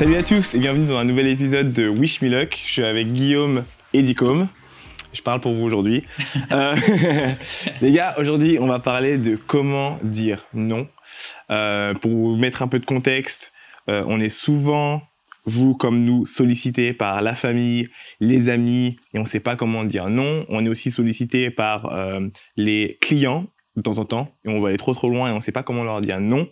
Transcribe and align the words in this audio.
Salut 0.00 0.16
à 0.16 0.22
tous 0.22 0.54
et 0.54 0.58
bienvenue 0.58 0.86
dans 0.86 0.96
un 0.96 1.04
nouvel 1.04 1.26
épisode 1.26 1.74
de 1.74 1.86
Wish 1.86 2.22
Me 2.22 2.30
Luck. 2.30 2.58
Je 2.64 2.72
suis 2.72 2.82
avec 2.82 3.08
Guillaume 3.08 3.64
et 3.92 4.00
Dicom. 4.00 4.48
Je 5.12 5.20
parle 5.20 5.42
pour 5.42 5.52
vous 5.52 5.62
aujourd'hui. 5.62 6.04
Euh, 6.52 6.74
les 7.82 7.92
gars, 7.92 8.14
aujourd'hui, 8.16 8.56
on 8.58 8.66
va 8.66 8.78
parler 8.78 9.18
de 9.18 9.36
comment 9.36 9.98
dire 10.02 10.46
non. 10.54 10.88
Euh, 11.50 11.92
pour 11.92 12.10
vous 12.10 12.36
mettre 12.36 12.62
un 12.62 12.66
peu 12.68 12.78
de 12.78 12.86
contexte, 12.86 13.52
euh, 13.90 14.02
on 14.08 14.20
est 14.20 14.30
souvent, 14.30 15.02
vous 15.44 15.74
comme 15.74 16.02
nous, 16.02 16.24
sollicités 16.24 16.94
par 16.94 17.20
la 17.20 17.34
famille, 17.34 17.90
les 18.20 18.48
amis, 18.48 18.96
et 19.12 19.18
on 19.18 19.24
ne 19.24 19.28
sait 19.28 19.38
pas 19.38 19.54
comment 19.54 19.84
dire 19.84 20.08
non. 20.08 20.46
On 20.48 20.64
est 20.64 20.70
aussi 20.70 20.90
sollicité 20.90 21.50
par 21.50 21.92
les 22.56 22.96
clients 23.02 23.48
de 23.80 23.82
temps 23.82 23.98
en 23.98 24.04
temps 24.04 24.34
et 24.44 24.48
on 24.48 24.60
va 24.60 24.68
aller 24.68 24.78
trop 24.78 24.94
trop 24.94 25.08
loin 25.08 25.28
et 25.28 25.32
on 25.32 25.36
ne 25.36 25.40
sait 25.40 25.52
pas 25.52 25.62
comment 25.62 25.84
leur 25.84 26.00
dire 26.00 26.20
non. 26.20 26.48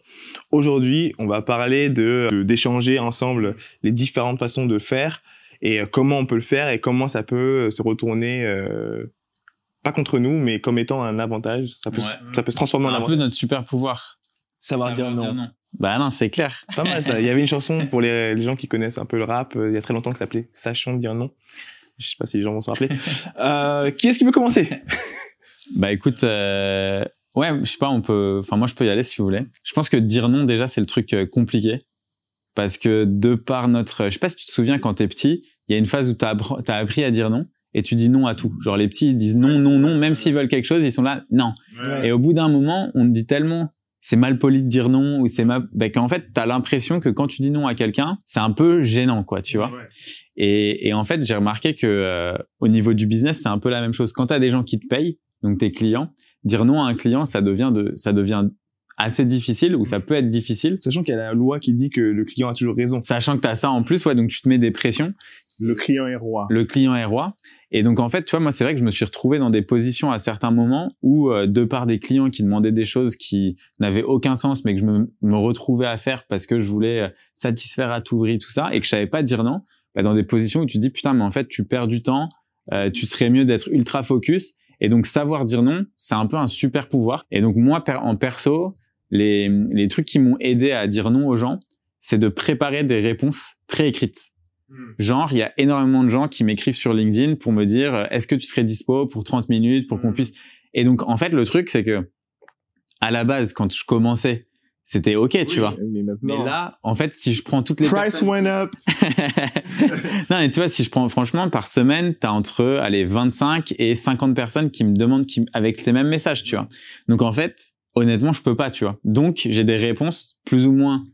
Aujourd'hui, 0.51 1.15
on 1.19 1.27
va 1.27 1.43
parler 1.43 1.89
de 1.89 2.29
d'échanger 2.45 2.99
ensemble 2.99 3.57
les 3.83 3.93
différentes 3.93 4.39
façons 4.39 4.67
de 4.67 4.79
faire 4.79 5.23
et 5.63 5.81
euh, 5.81 5.87
comment 5.87 6.19
on 6.19 6.27
peut 6.27 6.35
le 6.35 6.41
faire 6.41 6.69
et 6.69 6.81
comment 6.81 7.09
ça 7.09 7.23
peut 7.23 7.67
euh, 7.67 7.71
se 7.71 7.83
retourner 7.83 8.45
euh, 8.45 9.13
pas 9.83 9.93
contre 9.93 10.19
nous 10.19 10.39
mais 10.39 10.61
comme 10.61 10.79
étant 10.79 11.03
un 11.03 11.19
avantage. 11.19 11.77
Ça 11.83 11.91
peut 11.91 12.03
ça 12.35 12.43
peut 12.43 12.51
se 12.51 12.57
transformer 12.57 12.87
en 12.87 12.95
un 12.95 13.01
peu 13.03 13.15
notre 13.15 13.35
super 13.35 13.65
pouvoir. 13.65 14.19
Savoir, 14.61 14.93
dire, 14.93 15.09
non. 15.13 15.51
Bah 15.79 15.99
non, 15.99 16.11
c'est 16.11 16.31
clair. 16.31 16.63
Pas 16.75 16.83
mal 16.83 17.01
ça. 17.03 17.21
Il 17.21 17.27
y 17.27 17.31
avait 17.31 17.41
une 17.41 17.47
chanson 17.47 17.87
pour 17.87 18.01
les, 18.01 18.35
les, 18.35 18.43
gens 18.43 18.57
qui 18.57 18.67
connaissent 18.67 18.99
un 18.99 19.05
peu 19.05 19.17
le 19.17 19.23
rap 19.23 19.53
il 19.55 19.73
y 19.73 19.79
a 19.79 19.83
très 19.83 19.95
longtemps 19.95 20.13
qui 20.13 20.19
s'appelait 20.19 20.49
Sachons 20.53 20.95
dire 20.95 21.15
non. 21.15 21.31
Je 21.99 22.09
sais 22.09 22.17
pas 22.19 22.27
si 22.27 22.39
les 22.39 22.43
gens 22.43 22.53
vont 22.53 22.61
s'en 22.61 22.73
rappeler. 22.73 22.89
euh, 23.39 23.91
qui 23.91 24.09
est-ce 24.09 24.19
qui 24.19 24.25
veut 24.25 24.33
commencer? 24.33 24.69
Bah 25.77 25.93
écoute, 25.93 26.25
euh, 26.25 27.05
ouais, 27.39 27.61
je 27.63 27.71
sais 27.71 27.79
pas, 27.79 27.89
on 27.89 28.01
peut. 28.01 28.39
Enfin, 28.41 28.57
moi, 28.57 28.67
je 28.67 28.75
peux 28.75 28.85
y 28.85 28.91
aller 28.91 29.03
si 29.03 29.19
vous 29.19 29.25
voulez. 29.25 29.47
Je 29.63 29.73
pense 29.73 29.89
que 29.89 29.97
dire 29.97 30.29
non, 30.29 30.45
déjà, 30.45 30.67
c'est 30.67 30.81
le 30.81 30.87
truc 30.87 31.13
euh, 31.13 31.27
compliqué. 31.27 31.81
Parce 32.55 32.77
que 32.77 33.05
de 33.05 33.35
par 33.35 33.69
notre. 33.69 34.07
Je 34.07 34.11
sais 34.11 34.19
pas 34.19 34.29
si 34.29 34.37
tu 34.37 34.47
te 34.47 34.53
souviens 34.53 34.79
quand 34.79 34.95
t'es 34.95 35.09
petit, 35.09 35.45
il 35.69 35.73
y 35.73 35.75
a 35.77 35.79
une 35.79 35.87
phase 35.87 36.09
où 36.09 36.15
t'as 36.15 36.35
as 36.67 36.75
appris 36.75 37.05
à 37.05 37.11
dire 37.11 37.31
non 37.31 37.43
et 37.75 37.83
tu 37.83 37.95
dis 37.95 38.09
non 38.09 38.27
à 38.27 38.35
tout. 38.35 38.53
Genre, 38.61 38.77
les 38.77 38.89
petits, 38.89 39.11
ils 39.11 39.17
disent 39.17 39.37
non, 39.37 39.59
non, 39.59 39.79
non, 39.79 39.97
même 39.97 40.15
s'ils 40.15 40.35
veulent 40.35 40.49
quelque 40.49 40.65
chose, 40.65 40.83
ils 40.83 40.91
sont 40.91 41.03
là, 41.03 41.25
non. 41.31 41.53
Et 42.03 42.11
au 42.11 42.19
bout 42.19 42.33
d'un 42.33 42.49
moment, 42.49 42.91
on 42.95 43.07
te 43.07 43.13
dit 43.13 43.27
tellement 43.27 43.73
c'est 44.01 44.17
mal 44.17 44.39
poli 44.39 44.63
de 44.63 44.69
dire 44.69 44.89
non 44.89 45.21
ou 45.21 45.27
c'est 45.27 45.45
mal 45.45 45.69
bah, 45.73 45.91
qu'en 45.91 46.09
fait 46.09 46.33
t'as 46.33 46.47
l'impression 46.47 47.01
que 47.01 47.09
quand 47.09 47.27
tu 47.27 47.43
dis 47.43 47.51
non 47.51 47.67
à 47.67 47.75
quelqu'un 47.75 48.19
c'est 48.27 48.39
un 48.39 48.53
peu 48.53 48.85
gênant 48.85 49.25
quoi 49.25 49.43
tu 49.43 49.59
vois 49.59 49.73
et, 50.37 50.87
et, 50.87 50.95
en 50.95 51.05
fait 51.05 51.27
j'ai 51.27 51.35
remarqué 51.35 51.75
que 51.75 51.87
euh, 51.87 52.39
au 52.61 52.69
niveau 52.69 52.95
du 52.95 53.07
business 53.07 53.41
c'est 53.43 53.49
un 53.49 53.59
peu 53.59 53.69
la 53.69 53.81
même 53.81 53.93
chose 53.93 54.13
quand 54.13 54.27
t'as 54.27 54.39
des 54.39 54.51
gens 54.51 54.63
qui 54.63 54.79
te 54.79 54.87
payent 54.87 55.19
donc 55.43 55.59
tes 55.59 55.71
clients, 55.71 56.13
dire 56.49 56.65
non 56.65 56.83
à 56.83 56.89
un 56.89 56.95
client, 56.95 57.25
ça 57.25 57.41
devient 57.41 57.71
de, 57.73 57.93
ça 57.95 58.13
devient 58.13 58.49
assez 58.97 59.25
difficile 59.25 59.77
ou 59.77 59.85
ça 59.85 60.01
peut 60.01 60.15
être 60.15 60.29
difficile. 60.29 60.79
Sachant 60.83 61.03
qu'il 61.03 61.15
y 61.15 61.17
a 61.17 61.21
la 61.21 61.33
loi 61.33 61.61
qui 61.61 61.73
dit 61.73 61.89
que 61.89 62.01
le 62.01 62.25
client 62.25 62.49
a 62.49 62.55
toujours 62.55 62.77
raison. 62.77 63.01
Sachant 63.01 63.37
que 63.37 63.43
tu 63.43 63.49
as 63.49 63.55
ça 63.55 63.71
en 63.71 63.85
plus, 63.85 64.05
ouais, 64.05 64.15
donc 64.15 64.29
tu 64.29 64.43
te 64.43 64.49
mets 64.49 64.59
des 64.59 64.73
pressions. 64.73 65.15
Le 65.61 65.75
client 65.75 66.07
est 66.07 66.17
roi. 66.17 66.47
Le 66.51 66.65
client 66.65 66.95
est 66.95 67.05
roi. 67.05 67.35
Et 67.71 67.83
donc 67.83 68.01
en 68.01 68.09
fait, 68.09 68.25
tu 68.25 68.31
vois, 68.31 68.41
moi 68.41 68.51
c'est 68.51 68.65
vrai 68.65 68.75
que 68.75 68.81
je 68.81 68.85
me 68.85 68.91
suis 68.91 69.05
retrouvé 69.05 69.39
dans 69.39 69.51
des 69.51 69.63
positions 69.63 70.11
à 70.11 70.19
certains 70.19 70.51
moments 70.51 70.97
où, 71.03 71.31
euh, 71.31 71.47
de 71.47 71.65
par 71.65 71.87
des 71.87 71.99
clients 71.99 72.31
qui 72.31 72.43
demandaient 72.43 72.73
des 72.73 72.87
choses 72.87 73.17
qui 73.17 73.57
n'avaient 73.79 74.03
aucun 74.03 74.37
sens, 74.37 74.65
mais 74.65 74.75
que 74.75 74.81
je 74.81 74.87
me, 74.87 75.13
me, 75.21 75.37
retrouvais 75.37 75.87
à 75.87 75.99
faire 75.99 76.27
parce 76.27 76.47
que 76.47 76.61
je 76.61 76.69
voulais 76.69 77.01
euh, 77.01 77.09
satisfaire 77.35 77.91
à 77.91 78.01
tout 78.01 78.19
prix 78.19 78.39
tout 78.39 78.51
ça, 78.51 78.71
et 78.73 78.81
que 78.81 78.85
je 78.85 78.91
savais 78.91 79.07
pas 79.07 79.23
dire 79.23 79.45
non, 79.45 79.61
bah, 79.95 80.03
dans 80.03 80.15
des 80.15 80.23
positions 80.23 80.63
où 80.63 80.67
tu 80.67 80.79
te 80.79 80.83
dis 80.83 80.91
putain, 80.91 81.13
mais 81.13 81.25
en 81.25 81.31
fait 81.31 81.47
tu 81.47 81.65
perds 81.65 81.89
du 81.89 82.03
temps, 82.03 82.31
euh, 82.73 82.91
tu 82.91 83.07
serais 83.07 83.29
mieux 83.29 83.45
d'être 83.45 83.69
ultra 83.71 84.03
focus. 84.03 84.55
Et 84.81 84.89
donc 84.89 85.07
savoir 85.07 85.45
dire 85.45 85.63
non, 85.63 85.85
c'est 85.97 86.15
un 86.15 86.27
peu 86.27 86.37
un 86.37 86.49
super 86.49 86.89
pouvoir. 86.89 87.27
Et 87.31 87.41
donc 87.41 87.57
moi 87.57 87.83
en 88.01 88.17
perso, 88.17 88.77
les, 89.11 89.49
les 89.49 89.89
trucs 89.89 90.07
qui 90.07 90.19
m'ont 90.19 90.37
aidé 90.41 90.73
à 90.73 90.87
dire 90.87 91.11
non 91.11 91.27
aux 91.27 91.37
gens, 91.37 91.61
c'est 92.01 92.19
de 92.19 92.29
préparer 92.29 92.85
des 92.85 93.01
réponses 93.01 93.55
préécrites. 93.67 94.31
Hmm. 94.69 94.93
Genre, 94.99 95.29
il 95.33 95.39
y 95.39 95.43
a 95.43 95.53
énormément 95.57 96.05
de 96.05 96.11
gens 96.11 96.29
qui 96.29 96.45
m'écrivent 96.45 96.77
sur 96.77 96.93
LinkedIn 96.93 97.37
pour 97.37 97.53
me 97.53 97.65
dire 97.65 98.07
est-ce 98.11 98.27
que 98.27 98.35
tu 98.35 98.47
serais 98.47 98.65
dispo 98.65 99.07
pour 99.07 99.25
30 99.25 99.49
minutes 99.49 99.89
pour 99.89 100.01
qu'on 100.01 100.11
hmm. 100.11 100.15
puisse? 100.15 100.33
Et 100.75 100.85
donc 100.85 101.03
en 101.03 101.17
fait 101.17 101.31
le 101.31 101.45
truc 101.45 101.71
c'est 101.71 101.83
que 101.83 102.11
à 103.01 103.11
la 103.11 103.25
base 103.25 103.53
quand 103.53 103.73
je 103.73 103.85
commençais 103.85 104.48
c'était 104.91 105.17
ok, 105.17 105.45
tu 105.45 105.61
vois. 105.61 105.75
Mais, 105.93 106.03
maintenant... 106.03 106.45
là, 106.47 106.79
en 106.83 106.95
fait, 106.95 107.13
si 107.13 107.35
je 107.35 107.43
prends 107.43 107.63
toutes 107.63 107.81
les 107.81 107.89
price 107.89 108.23
went 108.23 108.47
up. 108.47 108.73
non, 110.31 110.39
mais 110.39 110.49
tu 110.49 110.61
vois, 110.61 110.69
si 110.69 110.83
je 110.83 110.89
prends 110.89 111.07
franchement 111.11 111.51
par 111.51 111.67
semaine, 111.69 112.15
t'as 112.19 112.31
entre 112.31 112.65
allez 112.65 113.05
25 113.05 113.75
et 113.79 113.95
50 113.95 114.35
personnes 114.35 114.71
qui 114.71 114.85
me 114.85 114.97
demandent 114.97 115.27
qui, 115.27 115.45
avec 115.53 115.85
les 115.85 115.93
mêmes 115.93 116.09
messages, 116.09 116.43
tu 116.43 116.57
vois. 116.57 116.69
Donc 117.07 117.21
en 117.21 117.33
fait, 117.33 117.75
honnêtement, 117.97 118.33
je 118.33 118.41
peux 118.41 118.57
pas, 118.57 118.71
tu 118.71 118.85
vois. 118.85 118.99
Donc 119.05 119.47
j'ai 119.51 119.63
des 119.63 119.77
réponses 119.77 120.41
plus 120.47 120.67
ou 120.67 120.73
moins 120.73 121.05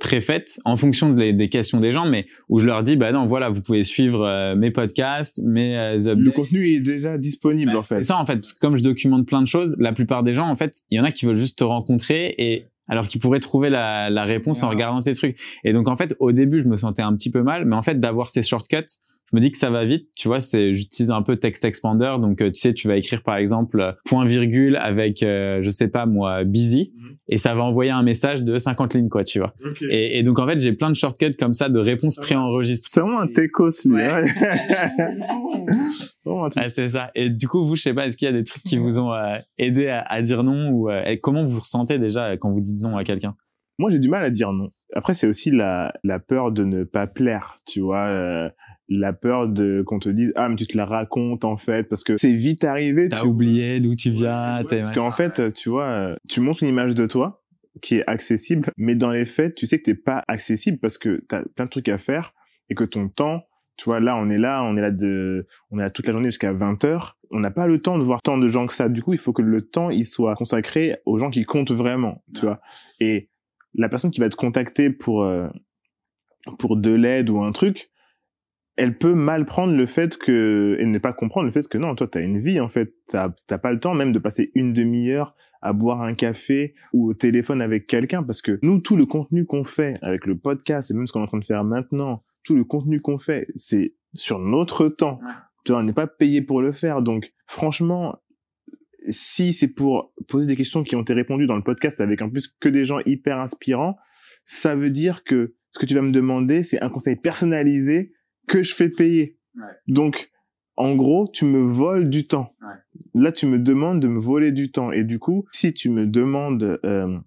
préfaites 0.00 0.58
en 0.64 0.78
fonction 0.78 1.10
des 1.10 1.48
questions 1.50 1.80
des 1.80 1.92
gens, 1.92 2.06
mais 2.06 2.24
où 2.48 2.60
je 2.60 2.64
leur 2.64 2.82
dis, 2.82 2.96
bah 2.96 3.12
non, 3.12 3.26
voilà, 3.26 3.50
vous 3.50 3.60
pouvez 3.60 3.84
suivre 3.84 4.24
euh, 4.24 4.56
mes 4.56 4.70
podcasts, 4.70 5.42
mes 5.44 5.76
euh, 5.76 6.14
Le 6.16 6.30
contenu 6.30 6.66
est 6.66 6.80
déjà 6.80 7.18
disponible 7.18 7.72
bah, 7.72 7.80
en 7.80 7.82
fait. 7.82 7.96
C'est 7.96 8.04
ça 8.04 8.16
en 8.16 8.24
fait, 8.24 8.36
parce 8.36 8.54
que 8.54 8.58
comme 8.58 8.78
je 8.78 8.82
documente 8.82 9.26
plein 9.26 9.42
de 9.42 9.46
choses, 9.46 9.76
la 9.78 9.92
plupart 9.92 10.22
des 10.22 10.34
gens, 10.34 10.48
en 10.48 10.56
fait, 10.56 10.78
il 10.88 10.96
y 10.96 11.00
en 11.00 11.04
a 11.04 11.12
qui 11.12 11.26
veulent 11.26 11.36
juste 11.36 11.58
te 11.58 11.64
rencontrer 11.64 12.34
et 12.38 12.64
alors 12.88 13.08
qu'ils 13.08 13.20
pourraient 13.20 13.40
trouver 13.40 13.70
la, 13.70 14.10
la 14.10 14.24
réponse 14.24 14.62
en 14.62 14.68
regardant 14.68 15.00
ces 15.00 15.14
trucs. 15.14 15.38
Et 15.64 15.72
donc 15.72 15.88
en 15.88 15.96
fait, 15.96 16.14
au 16.18 16.32
début, 16.32 16.60
je 16.60 16.68
me 16.68 16.76
sentais 16.76 17.02
un 17.02 17.14
petit 17.14 17.30
peu 17.30 17.42
mal, 17.42 17.64
mais 17.64 17.76
en 17.76 17.82
fait, 17.82 18.00
d'avoir 18.00 18.30
ces 18.30 18.42
shortcuts, 18.42 18.98
je 19.30 19.36
me 19.36 19.40
dis 19.40 19.50
que 19.50 19.58
ça 19.58 19.70
va 19.70 19.84
vite. 19.84 20.08
Tu 20.16 20.28
vois, 20.28 20.40
c'est 20.40 20.74
j'utilise 20.74 21.10
un 21.10 21.22
peu 21.22 21.36
Text 21.36 21.64
Expander, 21.64 22.14
donc 22.20 22.40
euh, 22.40 22.50
tu 22.50 22.60
sais, 22.60 22.72
tu 22.72 22.88
vas 22.88 22.96
écrire 22.96 23.22
par 23.22 23.36
exemple 23.36 23.80
euh, 23.80 23.92
point 24.06 24.24
virgule 24.24 24.76
avec 24.76 25.22
euh, 25.22 25.60
je 25.62 25.70
sais 25.70 25.88
pas 25.88 26.06
moi 26.06 26.44
busy, 26.44 26.92
mhm. 26.96 27.16
et 27.28 27.36
ça 27.36 27.54
va 27.54 27.62
envoyer 27.62 27.90
un 27.90 28.02
message 28.02 28.42
de 28.42 28.56
50 28.56 28.94
lignes 28.94 29.08
quoi, 29.08 29.24
tu 29.24 29.38
vois. 29.38 29.52
Et, 29.90 30.18
et, 30.18 30.22
donc 30.22 30.38
en 30.38 30.46
fait, 30.46 30.60
j'ai 30.60 30.72
plein 30.72 30.88
de 30.88 30.96
shortcuts 30.96 31.36
comme 31.38 31.52
ça 31.52 31.68
de 31.68 31.78
réponses 31.78 32.16
préenregistrées. 32.16 32.88
C'est 32.90 33.00
vraiment 33.00 33.20
un 33.20 33.26
techos 33.26 33.70
c'est 36.68 36.88
ça. 36.90 37.10
Et 37.14 37.30
du 37.30 37.48
coup, 37.48 37.64
vous, 37.64 37.76
je 37.76 37.82
sais 37.82 37.94
pas, 37.94 38.06
est-ce 38.06 38.16
qu'il 38.16 38.26
y 38.26 38.28
a 38.28 38.32
des 38.32 38.44
trucs 38.44 38.62
qui 38.62 38.76
vous 38.76 38.98
ont 38.98 39.12
aidé 39.58 39.88
à, 39.88 40.00
à, 40.00 40.22
dire 40.22 40.42
non 40.42 40.70
ou 40.70 40.88
comment 41.22 41.44
vous 41.44 41.54
vous 41.54 41.60
ressentez 41.60 41.98
déjà 41.98 42.36
quand 42.36 42.50
vous 42.50 42.60
dites 42.60 42.80
non 42.80 42.96
à 42.96 43.04
quelqu'un? 43.04 43.36
Moi, 43.78 43.90
j'ai 43.90 43.98
du 43.98 44.08
mal 44.08 44.24
à 44.24 44.30
dire 44.30 44.52
non. 44.52 44.70
Après, 44.94 45.14
c'est 45.14 45.26
aussi 45.26 45.50
la, 45.50 45.92
la 46.02 46.18
peur 46.18 46.50
de 46.50 46.64
ne 46.64 46.84
pas 46.84 47.06
plaire, 47.06 47.56
tu 47.66 47.80
vois 47.80 48.50
la 48.88 49.12
peur 49.12 49.48
de 49.48 49.82
qu'on 49.86 49.98
te 49.98 50.08
dise 50.08 50.32
ah 50.36 50.48
mais 50.48 50.56
tu 50.56 50.66
te 50.66 50.76
la 50.76 50.86
racontes 50.86 51.44
en 51.44 51.56
fait 51.56 51.84
parce 51.84 52.02
que 52.02 52.16
c'est 52.16 52.34
vite 52.34 52.64
arrivé 52.64 53.08
t'as 53.08 53.24
oublié 53.24 53.80
d'où 53.80 53.94
tu 53.94 54.10
viens 54.10 54.64
parce 54.68 54.90
qu'en 54.92 55.12
fait 55.12 55.52
tu 55.52 55.68
vois 55.68 56.16
tu 56.28 56.40
montres 56.40 56.62
une 56.62 56.70
image 56.70 56.94
de 56.94 57.06
toi 57.06 57.42
qui 57.82 57.96
est 57.96 58.04
accessible 58.06 58.72
mais 58.76 58.94
dans 58.94 59.10
les 59.10 59.26
faits 59.26 59.54
tu 59.54 59.66
sais 59.66 59.78
que 59.78 59.84
t'es 59.84 59.94
pas 59.94 60.24
accessible 60.26 60.78
parce 60.78 60.96
que 60.96 61.22
t'as 61.28 61.42
plein 61.54 61.66
de 61.66 61.70
trucs 61.70 61.88
à 61.88 61.98
faire 61.98 62.32
et 62.70 62.74
que 62.74 62.84
ton 62.84 63.08
temps 63.08 63.42
tu 63.78 63.84
vois 63.84 64.00
là 64.00 64.16
on 64.16 64.28
est 64.28 64.38
là 64.38 64.62
on 64.64 64.76
est 64.76 64.80
là 64.80 64.90
de 64.90 65.46
on 65.70 65.78
est 65.78 65.82
là 65.82 65.90
toute 65.90 66.06
la 66.06 66.12
journée 66.12 66.28
jusqu'à 66.28 66.52
20 66.52 66.84
heures. 66.84 67.16
On 67.30 67.40
n'a 67.40 67.50
pas 67.50 67.66
le 67.66 67.80
temps 67.80 67.98
de 67.98 68.02
voir 68.02 68.20
tant 68.22 68.36
de 68.36 68.48
gens 68.48 68.66
que 68.66 68.74
ça. 68.74 68.88
Du 68.88 69.02
coup 69.02 69.14
il 69.14 69.18
faut 69.18 69.32
que 69.32 69.42
le 69.42 69.62
temps 69.62 69.88
il 69.88 70.04
soit 70.04 70.34
consacré 70.34 70.98
aux 71.06 71.18
gens 71.18 71.30
qui 71.30 71.44
comptent 71.44 71.72
vraiment 71.72 72.22
tu 72.34 72.42
vois. 72.42 72.60
Et 73.00 73.30
la 73.74 73.88
personne 73.88 74.10
qui 74.10 74.20
va 74.20 74.28
te 74.28 74.36
contacter 74.36 74.90
pour 74.90 75.22
euh, 75.22 75.48
pour 76.58 76.76
de 76.76 76.92
l'aide 76.92 77.30
ou 77.30 77.40
un 77.40 77.52
truc 77.52 77.90
elle 78.76 78.98
peut 78.98 79.14
mal 79.14 79.46
prendre 79.46 79.72
le 79.72 79.86
fait 79.86 80.16
que 80.16 80.76
et 80.78 80.86
ne 80.86 80.98
pas 80.98 81.12
comprendre 81.12 81.46
le 81.46 81.52
fait 81.52 81.66
que 81.68 81.78
non 81.78 81.94
toi 81.94 82.08
tu 82.08 82.18
as 82.18 82.20
une 82.20 82.40
vie 82.40 82.60
en 82.60 82.68
fait. 82.68 82.92
T'as 83.06 83.30
t'as 83.46 83.58
pas 83.58 83.72
le 83.72 83.78
temps 83.78 83.94
même 83.94 84.12
de 84.12 84.18
passer 84.18 84.50
une 84.54 84.72
demi-heure 84.72 85.36
à 85.62 85.72
boire 85.72 86.02
un 86.02 86.14
café 86.14 86.74
ou 86.92 87.10
au 87.10 87.14
téléphone 87.14 87.62
avec 87.62 87.86
quelqu'un 87.86 88.24
parce 88.24 88.42
que 88.42 88.58
nous 88.62 88.80
tout 88.80 88.96
le 88.96 89.06
contenu 89.06 89.46
qu'on 89.46 89.64
fait 89.64 89.98
avec 90.02 90.26
le 90.26 90.36
podcast 90.36 90.90
et 90.90 90.94
même 90.94 91.06
ce 91.06 91.12
qu'on 91.12 91.20
est 91.20 91.24
en 91.24 91.26
train 91.26 91.38
de 91.38 91.44
faire 91.44 91.64
maintenant 91.64 92.24
tout 92.48 92.56
le 92.56 92.64
contenu 92.64 93.00
qu'on 93.00 93.18
fait 93.18 93.46
c'est 93.56 93.94
sur 94.14 94.38
notre 94.38 94.88
temps 94.88 95.20
tu 95.64 95.72
vois 95.72 95.80
on 95.80 95.84
n'est 95.84 95.92
pas 95.92 96.06
payé 96.06 96.42
pour 96.42 96.60
le 96.60 96.72
faire 96.72 97.02
donc 97.02 97.32
franchement 97.46 98.16
si 99.10 99.52
c'est 99.52 99.68
pour 99.68 100.12
poser 100.28 100.46
des 100.46 100.56
questions 100.56 100.82
qui 100.82 100.96
ont 100.96 101.02
été 101.02 101.14
répondues 101.14 101.46
dans 101.46 101.56
le 101.56 101.62
podcast 101.62 102.00
avec 102.00 102.20
en 102.22 102.30
plus 102.30 102.48
que 102.60 102.68
des 102.68 102.84
gens 102.84 102.98
hyper 103.06 103.38
inspirants 103.38 103.96
ça 104.44 104.74
veut 104.74 104.90
dire 104.90 105.24
que 105.24 105.54
ce 105.70 105.78
que 105.78 105.86
tu 105.86 105.94
vas 105.94 106.02
me 106.02 106.12
demander 106.12 106.62
c'est 106.62 106.82
un 106.82 106.88
conseil 106.88 107.16
personnalisé 107.16 108.12
que 108.48 108.64
je 108.64 108.74
fais 108.74 108.88
payer. 108.88 109.38
Donc, 109.86 110.30
en 110.76 110.96
gros, 110.96 111.28
tu 111.32 111.44
me 111.44 111.60
voles 111.60 112.10
du 112.10 112.26
temps. 112.26 112.54
Là, 113.14 113.30
tu 113.30 113.46
me 113.46 113.58
demandes 113.58 114.00
de 114.00 114.08
me 114.08 114.20
voler 114.20 114.50
du 114.50 114.72
temps. 114.72 114.90
Et 114.90 115.04
du 115.04 115.18
coup, 115.18 115.44
si 115.52 115.72
tu 115.72 115.90
me 115.90 116.06
demandes 116.06 116.80
euh, 116.84 117.18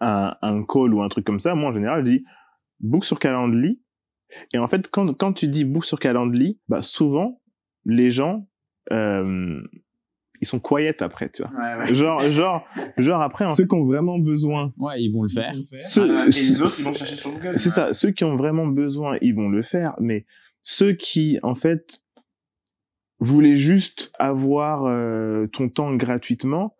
un, 0.00 0.36
un, 0.40 0.64
call 0.64 0.94
ou 0.94 1.02
un 1.02 1.08
truc 1.08 1.26
comme 1.26 1.40
ça, 1.40 1.54
moi, 1.54 1.70
en 1.70 1.74
général, 1.74 2.06
je 2.06 2.10
dis 2.12 2.24
book 2.80 3.04
sur 3.04 3.18
Calendly. 3.18 3.82
Et 4.52 4.58
en 4.58 4.68
fait, 4.68 4.88
quand, 4.88 5.12
quand 5.14 5.32
tu 5.32 5.48
dis 5.48 5.64
book 5.64 5.84
sur 5.84 5.98
Calendly, 5.98 6.58
bah, 6.68 6.82
souvent, 6.82 7.40
les 7.84 8.10
gens, 8.10 8.48
euh, 8.92 9.60
ils 10.40 10.46
sont 10.46 10.60
quiet 10.60 11.02
après, 11.02 11.30
tu 11.30 11.42
vois. 11.42 11.52
Ouais, 11.52 11.76
ouais. 11.78 11.94
Genre, 11.94 12.30
genre, 12.30 12.66
genre 12.98 13.22
après. 13.22 13.48
Ceux 13.54 13.66
qui 13.66 13.74
ont 13.74 13.84
vraiment 13.84 14.18
besoin. 14.18 14.72
Ouais, 14.76 15.00
ils 15.00 15.10
vont 15.12 15.22
le 15.22 15.28
faire. 15.28 15.54
Ceux, 15.54 16.16
ah, 16.16 16.24
et 16.24 16.30
les 16.30 16.60
autres, 16.60 16.72
ils 16.78 16.84
vont 16.84 16.92
chercher 16.92 17.16
sur 17.16 17.30
Google. 17.30 17.58
C'est 17.58 17.70
ça. 17.70 17.94
Ceux 17.94 18.10
qui 18.10 18.24
ont 18.24 18.36
vraiment 18.36 18.66
besoin, 18.66 19.16
ils 19.22 19.34
vont 19.34 19.48
le 19.48 19.62
faire. 19.62 19.94
Mais 20.00 20.26
ceux 20.62 20.92
qui, 20.92 21.38
en 21.42 21.54
fait, 21.54 22.02
voulaient 23.18 23.56
juste 23.56 24.12
avoir 24.18 24.84
euh, 24.84 25.46
ton 25.46 25.68
temps 25.68 25.94
gratuitement, 25.94 26.76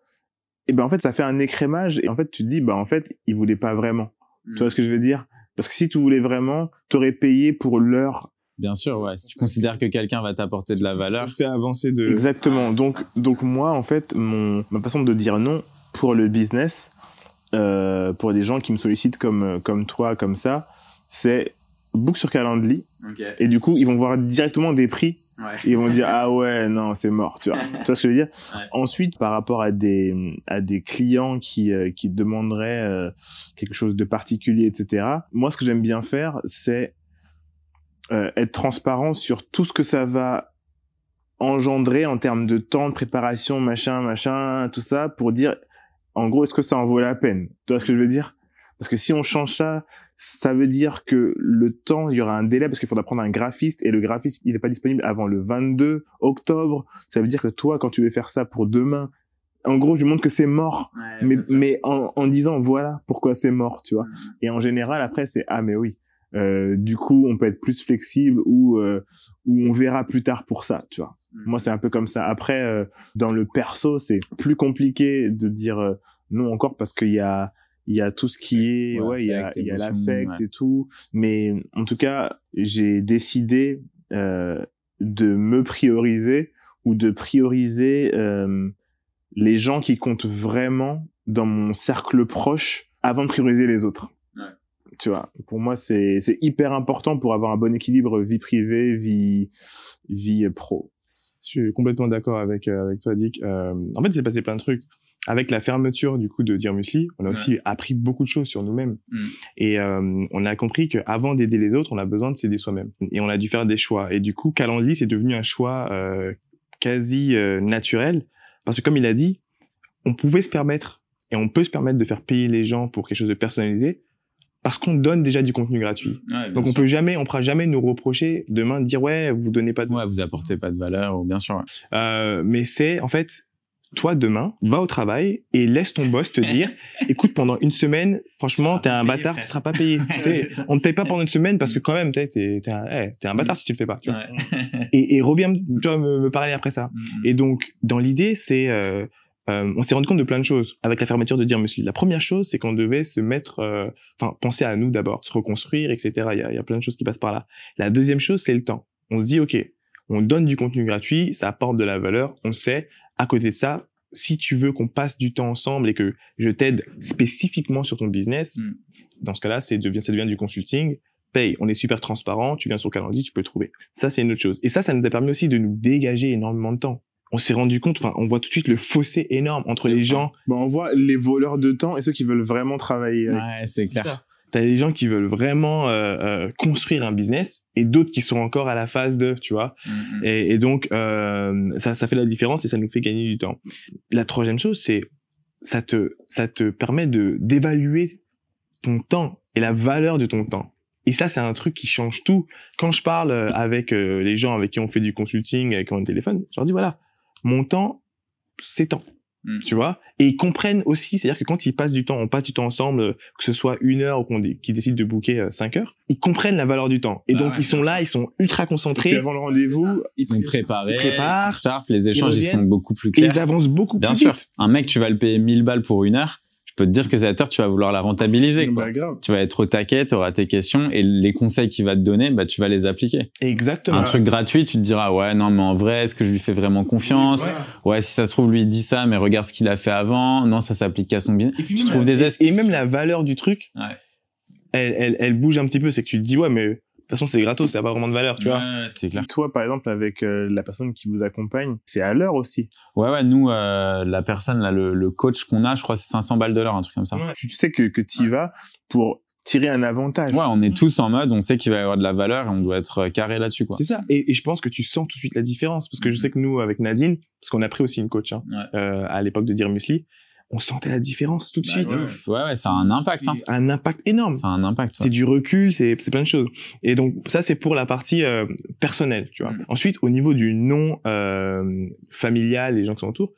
et 0.67 0.73
ben 0.73 0.83
en 0.83 0.89
fait, 0.89 1.01
ça 1.01 1.13
fait 1.13 1.23
un 1.23 1.39
écrémage. 1.39 1.99
Et 2.03 2.09
en 2.09 2.15
fait, 2.15 2.29
tu 2.29 2.43
te 2.43 2.49
dis, 2.49 2.61
bah 2.61 2.75
en 2.75 2.85
fait, 2.85 3.17
ils 3.25 3.35
voulaient 3.35 3.55
pas 3.55 3.73
vraiment. 3.73 4.11
Tu 4.45 4.59
vois 4.59 4.69
ce 4.69 4.75
que 4.75 4.83
je 4.83 4.89
veux 4.89 4.99
dire? 4.99 5.25
Parce 5.57 5.67
que 5.67 5.73
si 5.73 5.89
tu 5.89 5.97
voulais 5.97 6.19
vraiment, 6.19 6.71
t'aurais 6.87 7.11
payé 7.11 7.51
pour 7.51 7.79
l'heure. 7.79 8.31
Bien 8.57 8.75
sûr, 8.75 8.99
ouais. 9.01 9.17
Si 9.17 9.27
tu 9.27 9.37
considères 9.37 9.77
que 9.77 9.85
quelqu'un 9.85 10.21
va 10.21 10.33
t'apporter 10.33 10.75
de 10.75 10.83
la 10.83 10.95
valeur. 10.95 11.27
Ça 11.27 11.33
fait 11.33 11.45
avancer 11.45 11.91
de. 11.91 12.07
Exactement. 12.07 12.71
Donc, 12.71 12.97
donc 13.15 13.41
moi, 13.41 13.71
en 13.71 13.83
fait, 13.83 14.13
mon, 14.15 14.63
ma 14.71 14.81
façon 14.81 15.01
de 15.01 15.13
dire 15.13 15.39
non 15.39 15.63
pour 15.93 16.15
le 16.15 16.27
business, 16.27 16.91
euh, 17.53 18.13
pour 18.13 18.33
des 18.33 18.43
gens 18.43 18.59
qui 18.59 18.71
me 18.71 18.77
sollicitent 18.77 19.17
comme, 19.17 19.59
comme 19.61 19.85
toi, 19.85 20.15
comme 20.15 20.35
ça, 20.35 20.67
c'est 21.07 21.55
book 21.93 22.17
sur 22.17 22.29
Calendly. 22.29 22.85
Et 23.39 23.47
du 23.47 23.59
coup, 23.59 23.77
ils 23.77 23.85
vont 23.85 23.95
voir 23.95 24.17
directement 24.17 24.73
des 24.73 24.87
prix. 24.87 25.19
Ouais. 25.39 25.55
Ils 25.65 25.77
vont 25.77 25.89
dire 25.89 26.07
ah 26.09 26.31
ouais 26.31 26.67
non 26.67 26.95
c'est 26.95 27.11
mort 27.11 27.39
tu 27.39 27.51
vois 27.51 27.59
tu 27.65 27.83
vois 27.85 27.95
ce 27.95 28.01
que 28.01 28.01
je 28.01 28.07
veux 28.07 28.13
dire? 28.13 28.27
Ouais. 28.55 28.61
ensuite 28.71 29.19
par 29.19 29.31
rapport 29.31 29.61
à 29.61 29.71
des 29.71 30.35
à 30.47 30.61
des 30.61 30.81
clients 30.81 31.37
qui 31.37 31.71
euh, 31.71 31.91
qui 31.91 32.09
demanderaient 32.09 32.81
euh, 32.81 33.11
quelque 33.55 33.75
chose 33.75 33.95
de 33.95 34.03
particulier 34.03 34.65
etc 34.65 35.05
moi 35.31 35.51
ce 35.51 35.57
que 35.57 35.63
j'aime 35.65 35.81
bien 35.81 36.01
faire 36.01 36.41
c'est 36.45 36.95
euh, 38.11 38.31
être 38.35 38.51
transparent 38.51 39.13
sur 39.13 39.47
tout 39.47 39.63
ce 39.63 39.73
que 39.73 39.83
ça 39.83 40.05
va 40.05 40.53
engendrer 41.37 42.07
en 42.07 42.17
termes 42.17 42.47
de 42.47 42.57
temps 42.57 42.89
de 42.89 42.95
préparation 42.95 43.59
machin 43.59 44.01
machin 44.01 44.69
tout 44.73 44.81
ça 44.81 45.07
pour 45.07 45.31
dire 45.33 45.55
en 46.17 46.29
gros 46.29 46.45
est-ce 46.45 46.53
que 46.53 46.63
ça 46.63 46.77
en 46.77 46.85
vaut 46.87 46.99
la 46.99 47.13
peine? 47.13 47.49
Tu 47.67 47.73
vois 47.73 47.79
ce 47.79 47.85
que 47.85 47.93
je 47.93 47.99
veux 47.99 48.07
dire? 48.07 48.35
Parce 48.79 48.89
que 48.89 48.97
si 48.97 49.13
on 49.13 49.23
change 49.23 49.55
ça 49.55 49.85
ça 50.17 50.53
veut 50.53 50.67
dire 50.67 51.05
que 51.05 51.35
le 51.37 51.73
temps, 51.73 52.09
il 52.09 52.17
y 52.17 52.21
aura 52.21 52.35
un 52.35 52.43
délai 52.43 52.67
parce 52.67 52.79
qu'il 52.79 52.89
faudra 52.89 53.03
prendre 53.03 53.21
un 53.21 53.29
graphiste 53.29 53.85
et 53.85 53.91
le 53.91 54.01
graphiste, 54.01 54.41
il 54.43 54.53
n'est 54.53 54.59
pas 54.59 54.67
disponible 54.69 55.03
avant 55.05 55.27
le 55.27 55.41
22 55.41 56.05
octobre. 56.21 56.85
Ça 57.07 57.21
veut 57.21 57.27
dire 57.27 57.41
que 57.41 57.47
toi, 57.47 57.77
quand 57.77 57.91
tu 57.91 58.01
veux 58.01 58.09
faire 58.09 58.31
ça 58.31 58.43
pour 58.43 58.65
demain, 58.65 59.11
en 59.63 59.77
gros, 59.77 59.95
je 59.95 60.05
montre 60.05 60.23
que 60.23 60.29
c'est 60.29 60.47
mort, 60.47 60.91
mais, 61.21 61.37
mais 61.51 61.79
en, 61.83 62.13
en 62.15 62.27
disant 62.27 62.59
voilà 62.59 63.01
pourquoi 63.05 63.35
c'est 63.35 63.51
mort, 63.51 63.83
tu 63.83 63.93
vois. 63.93 64.07
Et 64.41 64.49
en 64.49 64.59
général, 64.59 65.01
après, 65.01 65.27
c'est 65.27 65.43
ah 65.47 65.61
mais 65.61 65.75
oui. 65.75 65.97
Euh, 66.33 66.75
du 66.77 66.97
coup, 66.97 67.27
on 67.27 67.37
peut 67.37 67.45
être 67.45 67.61
plus 67.61 67.83
flexible 67.83 68.41
ou 68.45 68.79
euh, 68.79 69.05
ou 69.45 69.69
on 69.69 69.71
verra 69.71 70.03
plus 70.03 70.23
tard 70.23 70.45
pour 70.45 70.63
ça, 70.63 70.85
tu 70.89 71.01
vois. 71.01 71.17
Moi, 71.45 71.59
c'est 71.59 71.69
un 71.69 71.77
peu 71.77 71.89
comme 71.89 72.07
ça. 72.07 72.25
Après, 72.25 72.59
euh, 72.59 72.85
dans 73.15 73.31
le 73.31 73.45
perso, 73.45 73.99
c'est 73.99 74.19
plus 74.37 74.55
compliqué 74.55 75.29
de 75.29 75.47
dire 75.47 75.77
euh, 75.77 75.93
non 76.31 76.51
encore 76.51 76.75
parce 76.75 76.93
qu'il 76.93 77.11
y 77.11 77.19
a 77.19 77.53
il 77.87 77.95
y 77.95 78.01
a 78.01 78.11
tout 78.11 78.27
ce 78.27 78.37
qui 78.37 78.67
est 78.67 78.99
Ouais, 78.99 79.07
ouais 79.07 79.23
il 79.23 79.27
y 79.27 79.33
a 79.33 79.47
affect, 79.47 79.57
il 79.57 79.65
y 79.65 79.71
a 79.71 79.75
émotion, 79.75 79.95
l'affect 79.95 80.29
ouais. 80.29 80.45
et 80.45 80.49
tout 80.49 80.87
mais 81.13 81.53
en 81.73 81.85
tout 81.85 81.97
cas 81.97 82.39
j'ai 82.53 83.01
décidé 83.01 83.81
euh, 84.13 84.63
de 84.99 85.33
me 85.35 85.63
prioriser 85.63 86.51
ou 86.85 86.95
de 86.95 87.11
prioriser 87.11 88.11
euh, 88.13 88.69
les 89.35 89.57
gens 89.57 89.81
qui 89.81 89.97
comptent 89.97 90.25
vraiment 90.25 91.07
dans 91.27 91.45
mon 91.45 91.73
cercle 91.73 92.25
proche 92.25 92.89
avant 93.03 93.23
de 93.23 93.29
prioriser 93.29 93.67
les 93.67 93.83
autres 93.85 94.09
Ouais. 94.35 94.43
tu 94.99 95.09
vois 95.09 95.31
pour 95.47 95.59
moi 95.59 95.75
c'est 95.75 96.19
c'est 96.21 96.37
hyper 96.41 96.73
important 96.73 97.17
pour 97.17 97.33
avoir 97.33 97.51
un 97.51 97.57
bon 97.57 97.73
équilibre 97.73 98.21
vie 98.21 98.39
privée 98.39 98.95
vie 98.95 99.49
vie 100.09 100.47
pro 100.49 100.91
Je 101.41 101.47
suis 101.49 101.73
complètement 101.73 102.07
d'accord 102.07 102.39
avec, 102.39 102.67
euh, 102.67 102.85
avec 102.85 102.99
toi, 103.01 103.15
Dick. 103.15 103.41
Euh, 103.43 103.73
en 103.95 104.01
fait, 104.01 104.09
il 104.09 104.13
s'est 104.15 104.23
passé 104.23 104.41
plein 104.41 104.55
de 104.55 104.61
trucs. 104.61 104.83
Avec 105.27 105.51
la 105.51 105.59
fermeture 105.59 106.17
du 106.17 106.29
coup 106.29 106.43
de 106.43 106.55
Dire 106.55 106.73
Musli, 106.73 107.09
on 107.19 107.25
a 107.25 107.29
aussi 107.29 107.59
appris 107.65 107.93
beaucoup 107.93 108.23
de 108.23 108.29
choses 108.29 108.47
sur 108.47 108.63
nous-mêmes. 108.63 108.97
Mm. 109.11 109.25
Et 109.57 109.77
euh, 109.79 110.25
on 110.31 110.45
a 110.45 110.55
compris 110.55 110.87
qu'avant 110.87 111.35
d'aider 111.35 111.57
les 111.57 111.75
autres, 111.75 111.91
on 111.91 111.97
a 111.97 112.05
besoin 112.05 112.31
de 112.31 112.37
s'aider 112.37 112.57
soi-même. 112.57 112.91
Et 113.11 113.19
on 113.19 113.27
a 113.27 113.37
dû 113.37 113.49
faire 113.49 113.65
des 113.65 113.75
choix. 113.77 114.13
Et 114.13 114.21
du 114.21 114.33
coup, 114.33 114.51
Calendly, 114.51 114.95
c'est 114.95 115.05
devenu 115.05 115.35
un 115.35 115.43
choix 115.43 115.89
euh, 115.91 116.33
quasi 116.79 117.35
euh, 117.35 117.59
naturel. 117.59 118.25
Parce 118.63 118.77
que 118.77 118.83
comme 118.83 118.95
il 118.97 119.05
a 119.05 119.13
dit, 119.13 119.41
on 120.05 120.13
pouvait 120.13 120.41
se 120.41 120.49
permettre, 120.49 121.01
et 121.31 121.35
on 121.35 121.49
peut 121.49 121.65
se 121.65 121.69
permettre 121.69 121.97
de 121.97 122.05
faire 122.05 122.21
payer 122.21 122.47
les 122.47 122.63
gens 122.63 122.87
pour 122.87 123.07
quelque 123.07 123.17
chose 123.17 123.27
de 123.27 123.33
personnalisé, 123.33 124.01
parce 124.63 124.77
qu'on 124.77 124.95
donne 124.95 125.23
déjà 125.23 125.41
du 125.41 125.53
contenu 125.53 125.79
gratuit. 125.79 126.19
Donc 126.53 126.67
on 126.67 126.73
peut 126.73 126.87
jamais, 126.87 127.15
on 127.15 127.25
pourra 127.25 127.41
jamais 127.41 127.67
nous 127.67 127.79
reprocher 127.79 128.45
demain 128.49 128.81
de 128.81 128.85
dire 128.85 129.01
ouais, 129.01 129.31
vous 129.31 129.49
donnez 129.51 129.73
pas 129.73 129.85
de 129.85 129.93
Ouais, 129.93 130.05
vous 130.05 130.19
apportez 130.19 130.57
pas 130.57 130.71
de 130.71 130.77
valeur, 130.77 131.19
ou 131.19 131.25
bien 131.25 131.39
sûr. 131.39 131.63
euh, 131.93 132.43
mais 132.45 132.65
c'est 132.65 132.99
en 132.99 133.07
fait 133.07 133.46
toi 133.95 134.15
demain 134.15 134.53
va 134.61 134.81
au 134.81 134.87
travail 134.87 135.43
et 135.53 135.65
laisse 135.65 135.93
ton 135.93 136.05
boss 136.05 136.31
te 136.31 136.41
dire 136.41 136.69
écoute 137.09 137.33
pendant 137.33 137.57
une 137.59 137.71
semaine 137.71 138.21
franchement 138.37 138.79
t'es 138.79 138.89
un 138.89 139.05
payé, 139.05 139.17
bâtard 139.17 139.35
tu 139.35 139.41
seras 139.41 139.61
pas 139.61 139.71
payé 139.71 139.99
on 140.67 140.75
ne 140.75 140.79
paye 140.79 140.93
pas 140.93 141.05
pendant 141.05 141.21
une 141.21 141.27
semaine 141.27 141.57
parce 141.57 141.73
que 141.73 141.79
quand 141.79 141.93
même 141.93 142.11
t'es 142.11 142.61
un, 142.67 143.11
un 143.23 143.35
bâtard 143.35 143.57
si 143.57 143.65
tu 143.65 143.73
le 143.73 143.77
fais 143.77 143.85
pas 143.85 143.99
tu 144.01 144.11
vois. 144.11 144.19
Ouais. 144.19 144.89
et, 144.93 145.15
et 145.15 145.21
reviens 145.21 145.53
tu 145.53 145.63
vois, 145.83 145.97
me, 145.97 146.19
me 146.19 146.29
parler 146.29 146.53
après 146.53 146.71
ça 146.71 146.91
et 147.23 147.33
donc 147.33 147.73
dans 147.83 147.99
l'idée 147.99 148.35
c'est 148.35 148.67
euh, 148.67 149.05
euh, 149.49 149.73
on 149.77 149.81
s'est 149.81 149.95
rendu 149.95 150.07
compte 150.07 150.17
de 150.17 150.23
plein 150.23 150.39
de 150.39 150.43
choses 150.43 150.77
avec 150.83 150.99
la 150.99 151.05
fermeture 151.05 151.37
de 151.37 151.45
Dire 151.45 151.59
Musli. 151.59 151.83
La 151.83 151.93
première 151.93 152.19
chose, 152.19 152.49
c'est 152.49 152.59
qu'on 152.59 152.73
devait 152.73 153.03
se 153.03 153.21
mettre, 153.21 153.59
euh, 153.59 153.87
enfin, 154.19 154.35
penser 154.41 154.65
à 154.65 154.75
nous 154.75 154.89
d'abord, 154.89 155.23
se 155.23 155.31
reconstruire, 155.31 155.89
etc. 155.91 156.11
Il 156.33 156.39
y, 156.39 156.41
a, 156.41 156.51
il 156.51 156.55
y 156.55 156.57
a 156.57 156.63
plein 156.63 156.77
de 156.77 156.83
choses 156.83 156.97
qui 156.97 157.05
passent 157.05 157.17
par 157.17 157.31
là. 157.31 157.47
La 157.77 157.89
deuxième 157.89 158.19
chose, 158.19 158.41
c'est 158.41 158.53
le 158.53 158.63
temps. 158.63 158.85
On 159.09 159.21
se 159.21 159.27
dit, 159.27 159.39
ok, 159.39 159.55
on 160.09 160.21
donne 160.21 160.45
du 160.45 160.57
contenu 160.57 160.85
gratuit, 160.85 161.33
ça 161.33 161.47
apporte 161.47 161.77
de 161.77 161.83
la 161.83 161.97
valeur, 161.97 162.35
on 162.43 162.51
sait. 162.51 162.89
À 163.17 163.25
côté 163.27 163.45
de 163.45 163.51
ça, 163.51 163.87
si 164.13 164.37
tu 164.37 164.55
veux 164.55 164.71
qu'on 164.71 164.87
passe 164.87 165.17
du 165.17 165.33
temps 165.33 165.49
ensemble 165.49 165.89
et 165.89 165.93
que 165.93 166.15
je 166.37 166.49
t'aide 166.49 166.85
spécifiquement 167.01 167.83
sur 167.83 167.97
ton 167.97 168.07
business, 168.07 168.55
Mm. 168.57 168.71
dans 169.21 169.33
ce 169.33 169.41
cas-là, 169.41 169.61
c'est 169.61 169.77
devient, 169.77 170.01
ça 170.01 170.11
devient 170.11 170.27
du 170.27 170.37
consulting. 170.37 170.97
Paye, 171.33 171.55
on 171.59 171.67
est 171.67 171.73
super 171.73 171.99
transparent, 171.99 172.55
tu 172.55 172.69
viens 172.69 172.77
sur 172.77 172.89
Calendly, 172.89 173.23
tu 173.23 173.31
peux 173.31 173.41
le 173.41 173.45
trouver. 173.45 173.71
Ça, 173.93 174.09
c'est 174.09 174.21
une 174.21 174.31
autre 174.31 174.41
chose. 174.41 174.59
Et 174.63 174.69
ça, 174.69 174.81
ça 174.81 174.93
nous 174.93 175.05
a 175.05 175.09
permis 175.09 175.29
aussi 175.31 175.49
de 175.49 175.57
nous 175.57 175.75
dégager 175.75 176.31
énormément 176.31 176.71
de 176.71 176.79
temps. 176.79 177.03
On 177.33 177.37
s'est 177.37 177.53
rendu 177.53 177.81
compte, 177.81 177.97
enfin, 177.99 178.13
on 178.15 178.25
voit 178.25 178.39
tout 178.39 178.47
de 178.47 178.53
suite 178.53 178.69
le 178.69 178.77
fossé 178.77 179.27
énorme 179.31 179.63
entre 179.67 179.89
les 179.89 179.95
vrai. 179.95 180.03
gens. 180.03 180.31
Bon, 180.47 180.61
on 180.63 180.67
voit 180.67 180.93
les 180.95 181.17
voleurs 181.17 181.57
de 181.57 181.73
temps 181.73 181.97
et 181.97 182.01
ceux 182.01 182.13
qui 182.13 182.23
veulent 182.23 182.41
vraiment 182.43 182.77
travailler. 182.77 183.29
Ouais, 183.29 183.63
c'est 183.65 183.85
clair. 183.87 184.23
T'as 184.51 184.61
des 184.61 184.77
gens 184.77 184.93
qui 184.93 185.07
veulent 185.07 185.27
vraiment 185.27 185.89
euh, 185.89 186.17
euh, 186.19 186.51
construire 186.57 187.03
un 187.03 187.11
business 187.11 187.63
et 187.75 187.83
d'autres 187.83 188.11
qui 188.11 188.21
sont 188.21 188.37
encore 188.37 188.69
à 188.69 188.75
la 188.75 188.87
phase 188.87 189.17
de, 189.17 189.35
tu 189.41 189.53
vois. 189.53 189.75
Mm, 189.85 189.91
mm. 189.91 190.25
Et, 190.25 190.51
et 190.53 190.57
donc, 190.57 190.87
euh, 190.91 191.77
ça, 191.79 191.95
ça 191.95 192.07
fait 192.07 192.15
la 192.15 192.25
différence 192.25 192.63
et 192.63 192.67
ça 192.67 192.77
nous 192.77 192.89
fait 192.89 193.01
gagner 193.01 193.25
du 193.25 193.37
temps. 193.37 193.59
La 194.11 194.23
troisième 194.23 194.57
chose, 194.57 194.81
c'est 194.81 195.01
ça 195.61 195.81
te, 195.81 196.15
ça 196.27 196.47
te 196.47 196.69
permet 196.69 197.07
de 197.07 197.37
d'évaluer 197.39 198.21
ton 198.81 198.99
temps 198.99 199.41
et 199.55 199.59
la 199.59 199.73
valeur 199.73 200.17
de 200.17 200.25
ton 200.25 200.45
temps. 200.45 200.73
Et 201.05 201.13
ça, 201.13 201.29
c'est 201.29 201.39
un 201.39 201.53
truc 201.53 201.73
qui 201.73 201.87
change 201.87 202.23
tout. 202.23 202.47
Quand 202.77 202.91
je 202.91 203.01
parle 203.01 203.31
avec 203.53 203.93
euh, 203.93 204.21
les 204.21 204.35
gens 204.35 204.53
avec 204.55 204.71
qui 204.71 204.79
on 204.79 204.89
fait 204.89 204.99
du 204.99 205.13
consulting, 205.13 205.73
avec 205.73 205.87
qui 205.87 205.93
on 205.93 205.97
a 205.97 206.01
un 206.01 206.03
téléphone, 206.03 206.43
je 206.51 206.59
leur 206.59 206.65
dis 206.65 206.73
voilà, 206.73 206.99
mon 207.43 207.63
temps, 207.63 208.01
c'est 208.61 208.87
temps. 208.87 209.03
Mm. 209.43 209.59
Tu 209.65 209.75
vois? 209.75 209.99
Et 210.19 210.27
ils 210.27 210.35
comprennent 210.35 210.81
aussi, 210.85 211.19
c'est-à-dire 211.19 211.39
que 211.39 211.43
quand 211.43 211.65
ils 211.65 211.73
passent 211.73 211.91
du 211.93 212.03
temps, 212.05 212.17
on 212.17 212.27
passe 212.27 212.43
du 212.43 212.53
temps 212.53 212.65
ensemble, 212.65 213.01
euh, 213.01 213.13
que 213.37 213.43
ce 213.43 213.53
soit 213.53 213.77
une 213.81 214.01
heure 214.01 214.19
ou 214.19 214.23
qu'on 214.23 214.39
dé- 214.39 214.57
qu'ils 214.61 214.75
décident 214.75 214.95
de 214.95 215.03
booker 215.03 215.39
euh, 215.39 215.51
cinq 215.51 215.77
heures, 215.77 215.95
ils 216.09 216.19
comprennent 216.19 216.57
la 216.57 216.65
valeur 216.65 216.89
du 216.89 216.99
temps. 217.01 217.23
Et 217.27 217.33
Bah 217.33 217.39
donc, 217.39 217.51
ouais, 217.53 217.59
ils 217.59 217.63
sont 217.63 217.81
là, 217.81 218.01
ils 218.01 218.07
sont 218.07 218.27
ultra 218.39 218.63
Et 218.63 218.67
concentrés, 218.67 219.15
avant 219.15 219.33
le 219.33 219.39
rendez-vous, 219.39 220.03
ils 220.17 220.27
sont 220.27 220.41
préparés, 220.41 220.93
Ils 220.95 220.97
préparent, 220.97 221.51
ils 221.51 221.55
sont 221.55 221.61
sharp, 221.61 221.85
les 221.89 222.09
échanges 222.09 222.35
ils, 222.35 222.43
sont 222.43 222.63
beaucoup 222.63 222.93
plus 222.93 223.09
et 223.09 223.11
clairs. 223.13 223.31
ils 223.35 223.39
avancent 223.39 223.67
beaucoup 223.67 223.99
Bien 223.99 224.09
plus 224.11 224.19
sûr, 224.19 224.33
vite. 224.33 224.49
un 224.57 224.67
mec, 224.67 224.85
tu 224.87 224.99
vas 224.99 225.09
le 225.09 225.17
payer 225.17 225.37
1000 225.39 225.63
balles 225.63 225.81
pour 225.83 226.03
une 226.03 226.15
heure, 226.15 226.39
peux 226.77 226.85
te 226.85 226.91
dire 226.91 227.09
que 227.09 227.17
cette 227.17 227.41
heure, 227.41 227.49
tu 227.49 227.61
vas 227.61 227.67
vouloir 227.67 227.91
la 227.91 227.99
rentabiliser. 228.01 228.67
Quoi. 228.67 228.85
Bah, 228.85 228.91
grave. 228.91 229.17
Tu 229.21 229.31
vas 229.31 229.39
être 229.41 229.59
au 229.61 229.65
taquet, 229.65 230.05
tu 230.05 230.15
auras 230.15 230.31
tes 230.31 230.47
questions 230.47 230.89
et 230.91 231.03
les 231.03 231.33
conseils 231.33 231.67
qu'il 231.67 231.83
va 231.83 231.95
te 231.95 232.01
donner, 232.01 232.29
bah, 232.31 232.45
tu 232.45 232.61
vas 232.61 232.69
les 232.69 232.85
appliquer. 232.85 233.31
Exactement. 233.41 233.97
Un 233.97 234.03
truc 234.03 234.23
gratuit, 234.23 234.63
tu 234.65 234.77
te 234.77 234.81
diras, 234.81 235.11
ouais, 235.11 235.33
non, 235.33 235.49
mais 235.49 235.61
en 235.63 235.75
vrai, 235.75 236.03
est-ce 236.05 236.15
que 236.15 236.23
je 236.23 236.31
lui 236.31 236.39
fais 236.39 236.53
vraiment 236.53 236.83
confiance? 236.85 237.49
Ouais, 237.83 238.01
si 238.01 238.13
ça 238.13 238.25
se 238.25 238.31
trouve, 238.31 238.51
lui 238.51 238.61
il 238.61 238.67
dit 238.67 238.83
ça, 238.83 239.05
mais 239.07 239.17
regarde 239.17 239.45
ce 239.45 239.53
qu'il 239.53 239.67
a 239.67 239.75
fait 239.77 239.91
avant. 239.91 240.45
Non, 240.45 240.61
ça 240.61 240.73
s'applique 240.73 241.09
qu'à 241.09 241.19
son 241.19 241.33
business. 241.33 241.55
Tu 241.67 241.83
trouves 241.85 242.05
des 242.05 242.23
et, 242.23 242.47
et 242.47 242.51
même 242.51 242.69
la 242.69 242.85
valeur 242.85 243.23
du 243.23 243.35
truc, 243.35 243.71
Ouais. 243.75 243.83
elle, 244.71 244.95
elle, 244.97 245.15
elle 245.19 245.33
bouge 245.39 245.57
un 245.57 245.65
petit 245.65 245.79
peu. 245.79 245.91
C'est 245.91 246.03
que 246.03 246.09
tu 246.09 246.17
te 246.17 246.23
dis, 246.23 246.37
ouais, 246.37 246.49
mais 246.49 246.79
toute 247.09 247.19
façon, 247.19 247.27
c'est 247.27 247.41
gratos, 247.41 247.71
ça 247.71 247.79
n'a 247.79 247.83
pas 247.83 247.91
vraiment 247.91 248.07
de 248.07 248.13
valeur, 248.13 248.35
tu 248.37 248.47
vois. 248.49 248.57
Ouais, 248.59 248.85
c'est 248.89 249.09
clair. 249.09 249.25
Toi, 249.27 249.51
par 249.53 249.63
exemple, 249.63 249.89
avec 249.89 250.23
euh, 250.23 250.47
la 250.51 250.63
personne 250.63 250.93
qui 250.93 251.07
vous 251.09 251.23
accompagne, 251.23 251.77
c'est 251.85 252.01
à 252.01 252.13
l'heure 252.13 252.35
aussi. 252.35 252.69
Ouais, 252.95 253.09
ouais, 253.09 253.23
nous, 253.23 253.49
euh, 253.49 254.03
la 254.05 254.21
personne, 254.21 254.59
là, 254.59 254.71
le, 254.71 254.93
le 254.93 255.11
coach 255.11 255.45
qu'on 255.45 255.63
a, 255.63 255.75
je 255.75 255.83
crois, 255.83 255.95
c'est 255.95 256.09
500 256.09 256.37
balles 256.37 256.53
de 256.53 256.61
l'heure, 256.61 256.75
un 256.75 256.81
truc 256.81 256.95
comme 256.95 257.05
ça. 257.05 257.15
Ouais, 257.17 257.33
Tu 257.35 257.49
sais 257.49 257.71
que, 257.71 257.83
que 257.87 258.01
tu 258.01 258.23
y 258.23 258.27
vas 258.27 258.51
pour 258.89 259.21
tirer 259.45 259.69
un 259.69 259.81
avantage. 259.83 260.31
on 260.33 260.61
est 260.61 260.75
tous 260.75 260.99
en 260.99 261.09
mode, 261.09 261.31
on 261.31 261.39
sait 261.39 261.55
qu'il 261.55 261.71
va 261.71 261.77
y 261.77 261.81
avoir 261.81 261.95
de 261.97 262.03
la 262.03 262.11
valeur 262.11 262.47
et 262.47 262.49
on 262.49 262.59
doit 262.59 262.77
être 262.77 262.97
euh, 263.03 263.09
carré 263.09 263.39
là-dessus, 263.39 263.65
quoi. 263.65 263.77
C'est 263.77 263.85
ça. 263.85 264.01
Et, 264.09 264.29
et 264.29 264.33
je 264.33 264.41
pense 264.43 264.59
que 264.59 264.67
tu 264.67 264.83
sens 264.83 265.07
tout 265.07 265.15
de 265.15 265.19
suite 265.19 265.35
la 265.35 265.41
différence. 265.41 265.87
Parce 265.87 266.01
que 266.01 266.11
je 266.11 266.17
sais 266.17 266.29
que 266.29 266.37
nous, 266.37 266.59
avec 266.59 266.79
Nadine, 266.79 267.15
parce 267.41 267.49
qu'on 267.51 267.61
a 267.61 267.69
pris 267.69 267.83
aussi 267.83 268.01
une 268.01 268.09
coach 268.09 268.33
hein, 268.33 268.43
Ouais. 268.49 268.79
euh, 268.79 269.05
à 269.07 269.21
l'époque 269.21 269.45
de 269.45 269.53
Dire 269.53 269.69
Musli, 269.69 270.05
on 270.49 270.59
sentait 270.59 270.89
la 270.89 270.99
différence 270.99 271.51
tout 271.51 271.59
de 271.59 271.67
suite. 271.67 271.89
Bah, 271.89 272.03
ouf. 272.05 272.27
Ouais, 272.27 272.41
ouais, 272.43 272.55
ça 272.55 272.69
a 272.69 272.73
un 272.73 272.89
impact, 272.89 273.27
hein. 273.27 273.35
Un 273.47 273.69
impact 273.69 273.99
énorme. 274.05 274.35
Ça 274.35 274.47
a 274.47 274.51
un 274.51 274.63
impact. 274.63 274.95
C'est 274.97 275.09
du 275.09 275.25
recul, 275.25 275.73
c'est 275.73 275.95
c'est 275.99 276.11
plein 276.11 276.21
de 276.21 276.27
choses. 276.27 276.47
Et 276.83 276.95
donc 276.95 277.13
ça 277.27 277.41
c'est 277.41 277.55
pour 277.55 277.75
la 277.75 277.85
partie 277.85 278.23
euh, 278.23 278.45
personnelle, 278.79 279.29
tu 279.33 279.43
vois. 279.43 279.51
Mm. 279.51 279.65
Ensuite 279.67 279.97
au 280.01 280.09
niveau 280.09 280.33
du 280.33 280.53
non 280.53 280.99
euh, 281.05 281.85
familial, 282.09 282.75
les 282.77 282.85
gens 282.85 282.95
qui 282.95 283.01
sont 283.01 283.09
autour, 283.09 283.33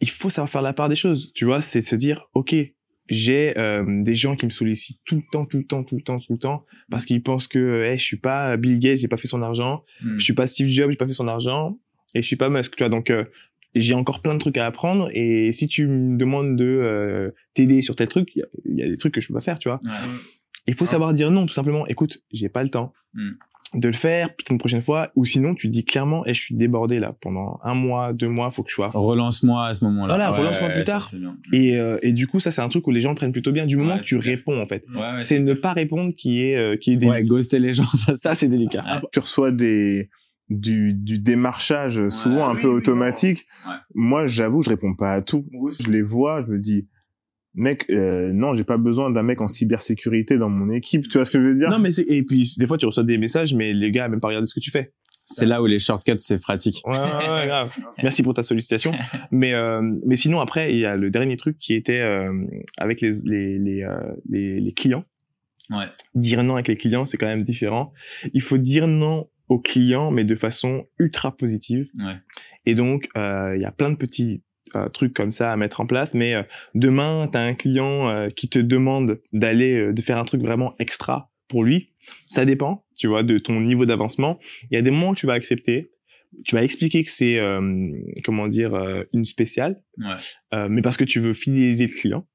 il 0.00 0.10
faut 0.10 0.30
savoir 0.30 0.50
faire 0.50 0.62
la 0.62 0.72
part 0.72 0.88
des 0.88 0.96
choses, 0.96 1.30
tu 1.34 1.44
vois. 1.44 1.60
C'est 1.60 1.82
se 1.82 1.94
dire 1.94 2.26
ok, 2.34 2.54
j'ai 3.08 3.56
euh, 3.56 4.02
des 4.02 4.14
gens 4.16 4.34
qui 4.34 4.46
me 4.46 4.50
sollicitent 4.50 5.00
tout 5.04 5.16
le 5.16 5.22
temps, 5.30 5.44
tout 5.46 5.58
le 5.58 5.64
temps, 5.64 5.84
tout 5.84 5.96
le 5.96 6.02
temps, 6.02 6.18
tout 6.18 6.32
le 6.32 6.38
temps, 6.38 6.64
parce 6.90 7.06
qu'ils 7.06 7.22
pensent 7.22 7.46
que 7.46 7.84
hey, 7.84 7.96
je 7.96 8.02
suis 8.02 8.16
pas 8.16 8.56
Bill 8.56 8.80
Gates, 8.80 8.96
j'ai 8.98 9.08
pas 9.08 9.18
fait 9.18 9.28
son 9.28 9.42
argent, 9.42 9.84
Mm. 10.02 10.18
je 10.18 10.24
suis 10.24 10.32
pas 10.34 10.48
Steve 10.48 10.66
Jobs, 10.68 10.90
j'ai 10.90 10.96
pas 10.96 11.06
fait 11.06 11.12
son 11.12 11.28
argent, 11.28 11.78
et 12.14 12.22
je 12.22 12.26
suis 12.26 12.36
pas 12.36 12.48
Musk, 12.48 12.74
tu 12.74 12.82
vois. 12.82 12.88
Donc 12.90 13.10
euh, 13.10 13.24
j'ai 13.74 13.94
encore 13.94 14.20
plein 14.22 14.34
de 14.34 14.38
trucs 14.40 14.56
à 14.58 14.66
apprendre, 14.66 15.08
et 15.14 15.52
si 15.52 15.66
tu 15.68 15.86
me 15.86 16.16
demandes 16.18 16.56
de 16.56 16.64
euh, 16.64 17.30
t'aider 17.54 17.82
sur 17.82 17.96
tel 17.96 18.08
truc, 18.08 18.28
il 18.34 18.40
y, 18.40 18.42
a- 18.42 18.46
il 18.66 18.78
y 18.78 18.82
a 18.82 18.88
des 18.88 18.96
trucs 18.96 19.14
que 19.14 19.20
je 19.20 19.28
peux 19.28 19.34
pas 19.34 19.40
faire, 19.40 19.58
tu 19.58 19.68
vois. 19.68 19.80
Ouais. 19.84 19.90
Il 20.68 20.74
faut 20.74 20.84
Ah. 20.84 20.88
savoir 20.88 21.12
dire 21.14 21.30
non, 21.30 21.46
tout 21.46 21.54
simplement. 21.54 21.86
Écoute, 21.86 22.18
j'ai 22.32 22.48
pas 22.48 22.62
le 22.62 22.68
temps 22.68 22.92
Mm. 23.14 23.30
de 23.74 23.86
le 23.88 23.94
faire, 23.94 24.28
peut-être 24.28 24.50
une 24.52 24.58
prochaine 24.58 24.82
fois. 24.82 25.10
Ou 25.16 25.24
sinon, 25.24 25.54
tu 25.54 25.68
dis 25.68 25.84
clairement, 25.84 26.24
et 26.26 26.34
je 26.34 26.40
suis 26.40 26.54
débordé 26.54 26.98
là 27.00 27.16
pendant 27.22 27.58
un 27.64 27.74
mois, 27.74 28.12
deux 28.12 28.28
mois, 28.28 28.50
faut 28.50 28.62
que 28.62 28.68
je 28.70 28.74
sois. 28.74 28.90
Relance-moi 28.92 29.66
à 29.66 29.74
ce 29.74 29.84
moment-là. 29.86 30.14
Voilà, 30.14 30.30
Ouais, 30.32 30.38
relance-moi 30.38 30.68
plus 30.70 30.84
tard. 30.84 31.10
Et, 31.52 31.76
euh, 31.76 31.98
et 32.02 32.12
du 32.12 32.26
coup, 32.26 32.38
ça, 32.38 32.50
c'est 32.50 32.60
un 32.60 32.68
truc 32.68 32.86
où 32.86 32.90
les 32.90 33.00
gens 33.00 33.08
le 33.10 33.16
prennent 33.16 33.32
plutôt 33.32 33.50
bien. 33.52 33.64
Du 33.66 33.76
moment 33.76 33.94
Ouais, 33.94 34.00
que 34.00 34.04
tu 34.04 34.18
clair. 34.18 34.36
réponds, 34.36 34.60
en 34.60 34.66
fait. 34.66 34.84
Ouais, 34.94 35.00
ouais, 35.00 35.20
C'est 35.20 35.38
ne 35.40 35.54
pas 35.54 35.72
répondre 35.72 36.12
qui 36.14 36.42
est, 36.44 36.56
euh, 36.56 36.76
qui 36.76 36.92
est 36.92 36.96
Ouais, 36.96 37.00
délicat. 37.00 37.22
ghoster 37.22 37.58
les 37.58 37.72
gens, 37.72 37.84
ça, 37.94 38.16
Ça, 38.18 38.34
c'est 38.34 38.48
délicat. 38.48 38.82
Ouais. 38.84 39.08
tu 39.12 39.18
reçois 39.20 39.50
des 39.50 40.10
du, 40.52 40.94
du 40.94 41.18
démarchage 41.18 42.08
souvent 42.08 42.48
un 42.48 42.54
oui, 42.54 42.62
peu 42.62 42.68
oui, 42.68 42.74
automatique. 42.74 43.46
Ouais. 43.66 43.74
Moi, 43.94 44.26
j'avoue, 44.26 44.62
je 44.62 44.70
réponds 44.70 44.94
pas 44.94 45.12
à 45.12 45.22
tout. 45.22 45.46
Je 45.80 45.90
les 45.90 46.02
vois, 46.02 46.42
je 46.42 46.52
me 46.52 46.58
dis, 46.58 46.88
mec, 47.54 47.86
euh, 47.90 48.32
non, 48.32 48.54
j'ai 48.54 48.64
pas 48.64 48.76
besoin 48.76 49.10
d'un 49.10 49.22
mec 49.22 49.40
en 49.40 49.48
cybersécurité 49.48 50.38
dans 50.38 50.48
mon 50.48 50.70
équipe. 50.70 51.08
Tu 51.08 51.18
vois 51.18 51.24
ce 51.24 51.30
que 51.30 51.38
je 51.38 51.48
veux 51.48 51.54
dire? 51.54 51.70
Non, 51.70 51.78
mais 51.78 51.90
c'est, 51.90 52.06
et 52.08 52.22
puis, 52.22 52.54
des 52.58 52.66
fois, 52.66 52.78
tu 52.78 52.86
reçois 52.86 53.04
des 53.04 53.18
messages, 53.18 53.54
mais 53.54 53.72
les 53.72 53.90
gars, 53.90 54.08
même 54.08 54.20
pas 54.20 54.28
regarder 54.28 54.46
ce 54.46 54.54
que 54.54 54.60
tu 54.60 54.70
fais. 54.70 54.92
C'est 55.24 55.46
là 55.46 55.62
où 55.62 55.66
les 55.66 55.78
shortcuts, 55.78 56.18
c'est 56.18 56.40
pratique. 56.40 56.82
Ouais, 56.84 56.98
ouais, 56.98 57.30
ouais, 57.30 57.46
grave. 57.46 57.72
Merci 58.02 58.22
pour 58.22 58.34
ta 58.34 58.42
sollicitation. 58.42 58.92
Mais, 59.30 59.54
euh, 59.54 59.80
mais 60.04 60.16
sinon, 60.16 60.40
après, 60.40 60.72
il 60.72 60.80
y 60.80 60.84
a 60.84 60.96
le 60.96 61.10
dernier 61.10 61.36
truc 61.36 61.58
qui 61.58 61.74
était 61.74 62.00
euh, 62.00 62.44
avec 62.76 63.00
les, 63.00 63.12
les, 63.24 63.58
les, 63.58 63.82
euh, 63.82 64.00
les, 64.28 64.60
les 64.60 64.72
clients. 64.72 65.04
Ouais. 65.70 65.86
Dire 66.14 66.42
non 66.42 66.54
avec 66.54 66.68
les 66.68 66.76
clients, 66.76 67.06
c'est 67.06 67.16
quand 67.16 67.26
même 67.26 67.44
différent. 67.44 67.92
Il 68.34 68.42
faut 68.42 68.58
dire 68.58 68.88
non 68.88 69.28
aux 69.52 69.58
clients, 69.58 70.10
mais 70.10 70.24
de 70.24 70.34
façon 70.34 70.86
ultra 70.98 71.36
positive. 71.36 71.88
Ouais. 71.98 72.16
Et 72.64 72.74
donc, 72.74 73.08
euh, 73.16 73.52
il 73.54 73.60
y 73.60 73.66
a 73.66 73.70
plein 73.70 73.90
de 73.90 73.96
petits 73.96 74.42
euh, 74.74 74.88
trucs 74.88 75.12
comme 75.12 75.30
ça 75.30 75.52
à 75.52 75.56
mettre 75.56 75.80
en 75.82 75.86
place. 75.86 76.14
Mais 76.14 76.34
euh, 76.34 76.42
demain, 76.74 77.28
tu 77.30 77.36
as 77.36 77.42
un 77.42 77.54
client 77.54 78.08
euh, 78.08 78.30
qui 78.30 78.48
te 78.48 78.58
demande 78.58 79.20
d'aller, 79.32 79.92
de 79.92 80.02
faire 80.02 80.16
un 80.16 80.24
truc 80.24 80.40
vraiment 80.40 80.74
extra 80.78 81.30
pour 81.48 81.62
lui. 81.62 81.90
Ça 82.26 82.46
dépend, 82.46 82.86
tu 82.96 83.06
vois, 83.06 83.22
de 83.22 83.36
ton 83.36 83.60
niveau 83.60 83.84
d'avancement. 83.84 84.38
Il 84.70 84.74
y 84.74 84.78
a 84.78 84.82
des 84.82 84.90
moments 84.90 85.10
où 85.10 85.14
tu 85.14 85.26
vas 85.26 85.34
accepter. 85.34 85.90
Tu 86.46 86.54
vas 86.54 86.64
expliquer 86.64 87.04
que 87.04 87.10
c'est, 87.10 87.38
comment 88.24 88.48
dire, 88.48 88.74
une 89.12 89.26
spéciale. 89.26 89.82
Ouais. 89.98 90.68
Mais 90.68 90.82
parce 90.82 90.96
que 90.96 91.04
tu 91.04 91.20
veux 91.20 91.34
fidéliser 91.34 91.86
le 91.86 91.92
client. 91.92 92.26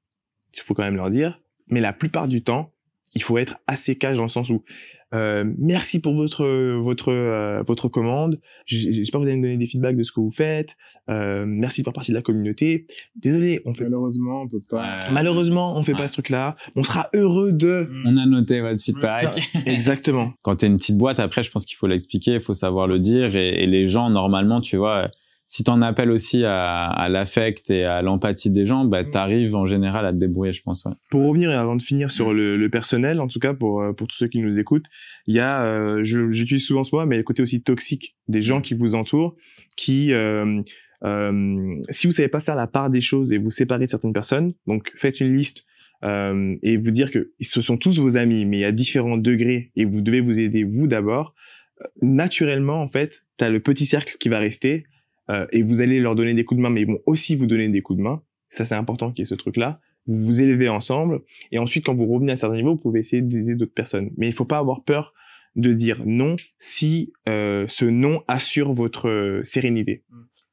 Il 0.54 0.60
faut 0.60 0.72
quand 0.72 0.84
même 0.84 0.96
leur 0.96 1.10
dire. 1.10 1.40
Mais 1.66 1.80
la 1.80 1.92
plupart 1.92 2.28
du 2.28 2.42
temps, 2.42 2.72
il 3.14 3.22
faut 3.22 3.36
être 3.36 3.58
assez 3.66 3.96
cash 3.96 4.16
dans 4.16 4.22
le 4.22 4.28
sens 4.28 4.48
où 4.48 4.64
merci 5.12 6.00
pour 6.00 6.14
votre 6.14 6.44
votre 6.80 7.10
euh, 7.12 7.62
votre 7.66 7.88
commande. 7.88 8.40
J'espère 8.66 9.20
que 9.20 9.24
vous 9.24 9.28
allez 9.28 9.36
me 9.38 9.42
donner 9.42 9.56
des 9.56 9.66
feedbacks 9.66 9.96
de 9.96 10.02
ce 10.02 10.12
que 10.12 10.20
vous 10.20 10.30
faites. 10.30 10.70
Euh, 11.08 11.44
merci 11.46 11.80
de 11.80 11.84
faire 11.84 11.92
partie 11.94 12.10
de 12.10 12.16
la 12.16 12.22
communauté. 12.22 12.86
Désolé, 13.16 13.62
on 13.64 13.74
fait 13.74 13.84
Malheureusement, 13.84 14.42
on 14.42 14.48
peut 14.48 14.60
pas. 14.60 14.98
Malheureusement 15.10 15.76
on 15.76 15.82
fait 15.82 15.94
pas 15.94 16.06
ce 16.06 16.12
truc-là. 16.14 16.56
On 16.76 16.84
sera 16.84 17.08
heureux 17.14 17.52
de 17.52 17.88
On 18.04 18.16
a 18.16 18.26
noté 18.26 18.60
votre 18.60 18.82
feedback. 18.82 19.34
Ça- 19.34 19.60
exactement. 19.66 20.32
Quand 20.42 20.56
t'es 20.56 20.66
une 20.66 20.76
petite 20.76 20.98
boîte, 20.98 21.20
après, 21.20 21.42
je 21.42 21.50
pense 21.50 21.64
qu'il 21.64 21.76
faut 21.76 21.86
l'expliquer, 21.86 22.34
il 22.34 22.40
faut 22.40 22.54
savoir 22.54 22.86
le 22.86 22.98
dire. 22.98 23.36
Et, 23.36 23.62
et 23.62 23.66
les 23.66 23.86
gens, 23.86 24.10
normalement, 24.10 24.60
tu 24.60 24.76
vois, 24.76 25.10
si 25.50 25.64
t'en 25.64 25.80
appelles 25.80 26.10
aussi 26.10 26.44
à, 26.44 26.84
à 26.84 27.08
l'affect 27.08 27.70
et 27.70 27.82
à 27.84 28.02
l'empathie 28.02 28.50
des 28.50 28.66
gens, 28.66 28.84
bah, 28.84 29.02
Mm. 29.02 29.10
t'arrives 29.10 29.56
en 29.56 29.64
général 29.64 30.04
à 30.04 30.12
te 30.12 30.18
débrouiller, 30.18 30.52
je 30.52 30.62
pense. 30.62 30.84
ouais. 30.84 30.92
Pour 31.10 31.26
revenir 31.26 31.50
et 31.50 31.54
avant 31.54 31.74
de 31.74 31.82
finir 31.82 32.10
sur 32.10 32.34
le, 32.34 32.56
le 32.58 32.68
personnel, 32.68 33.18
en 33.18 33.28
tout 33.28 33.38
cas 33.40 33.54
pour 33.54 33.80
euh, 33.80 33.92
pour 33.94 34.06
tous 34.08 34.16
ceux 34.16 34.28
qui 34.28 34.40
nous 34.40 34.58
écoutent, 34.58 34.84
il 35.26 35.34
y 35.34 35.40
a, 35.40 35.62
euh, 35.64 36.04
j'utilise 36.04 36.64
souvent 36.66 36.84
ce 36.84 36.94
mot, 36.94 37.04
mais 37.06 37.16
le 37.16 37.22
côté 37.22 37.42
aussi 37.42 37.62
toxique 37.62 38.14
des 38.28 38.42
gens 38.42 38.60
qui 38.60 38.74
vous 38.74 38.94
entourent, 38.94 39.34
qui 39.76 40.12
euh, 40.12 40.60
euh, 41.04 41.74
si 41.90 42.06
vous 42.06 42.12
savez 42.12 42.28
pas 42.28 42.40
faire 42.40 42.56
la 42.56 42.66
part 42.66 42.90
des 42.90 43.00
choses 43.00 43.32
et 43.32 43.38
vous 43.38 43.50
séparer 43.50 43.86
de 43.86 43.90
certaines 43.90 44.12
personnes, 44.12 44.52
donc 44.66 44.90
faites 44.96 45.18
une 45.20 45.34
liste 45.36 45.64
euh, 46.04 46.56
et 46.62 46.76
vous 46.76 46.90
dire 46.90 47.10
que 47.10 47.32
ce 47.40 47.62
sont 47.62 47.76
tous 47.78 47.98
vos 47.98 48.16
amis, 48.18 48.44
mais 48.44 48.58
il 48.58 48.60
y 48.60 48.64
a 48.64 48.72
différents 48.72 49.16
degrés 49.16 49.70
et 49.76 49.84
vous 49.86 50.00
devez 50.02 50.20
vous 50.20 50.38
aider 50.38 50.62
vous 50.64 50.86
d'abord. 50.88 51.34
euh, 51.82 51.86
Naturellement, 52.02 52.82
en 52.82 52.88
fait, 52.88 53.22
tu 53.38 53.44
as 53.44 53.48
le 53.50 53.60
petit 53.60 53.86
cercle 53.86 54.16
qui 54.20 54.28
va 54.28 54.38
rester 54.38 54.84
euh, 55.30 55.46
et 55.52 55.62
vous 55.62 55.80
allez 55.80 56.00
leur 56.00 56.14
donner 56.14 56.34
des 56.34 56.44
coups 56.44 56.58
de 56.58 56.62
main, 56.62 56.70
mais 56.70 56.82
ils 56.82 56.86
vont 56.86 57.00
aussi 57.06 57.36
vous 57.36 57.46
donner 57.46 57.68
des 57.68 57.82
coups 57.82 57.98
de 57.98 58.02
main. 58.02 58.22
Ça, 58.50 58.64
c'est 58.64 58.74
important 58.74 59.10
qu'il 59.10 59.20
y 59.20 59.22
ait 59.22 59.26
ce 59.26 59.34
truc-là. 59.34 59.80
Vous 60.06 60.24
vous 60.24 60.40
élevez 60.40 60.68
ensemble 60.68 61.20
et 61.52 61.58
ensuite, 61.58 61.84
quand 61.84 61.94
vous 61.94 62.06
revenez 62.06 62.32
à 62.32 62.34
un 62.34 62.36
certain 62.36 62.56
niveau, 62.56 62.72
vous 62.72 62.80
pouvez 62.80 63.00
essayer 63.00 63.20
d'aider 63.20 63.54
d'autres 63.54 63.74
personnes. 63.74 64.10
Mais 64.16 64.26
il 64.26 64.32
faut 64.32 64.46
pas 64.46 64.58
avoir 64.58 64.82
peur 64.82 65.12
de 65.56 65.72
dire 65.72 66.02
non 66.06 66.36
si 66.58 67.12
euh, 67.28 67.66
ce 67.68 67.84
non 67.84 68.22
assure 68.28 68.72
votre 68.72 69.08
euh, 69.08 69.42
sérénité. 69.44 70.04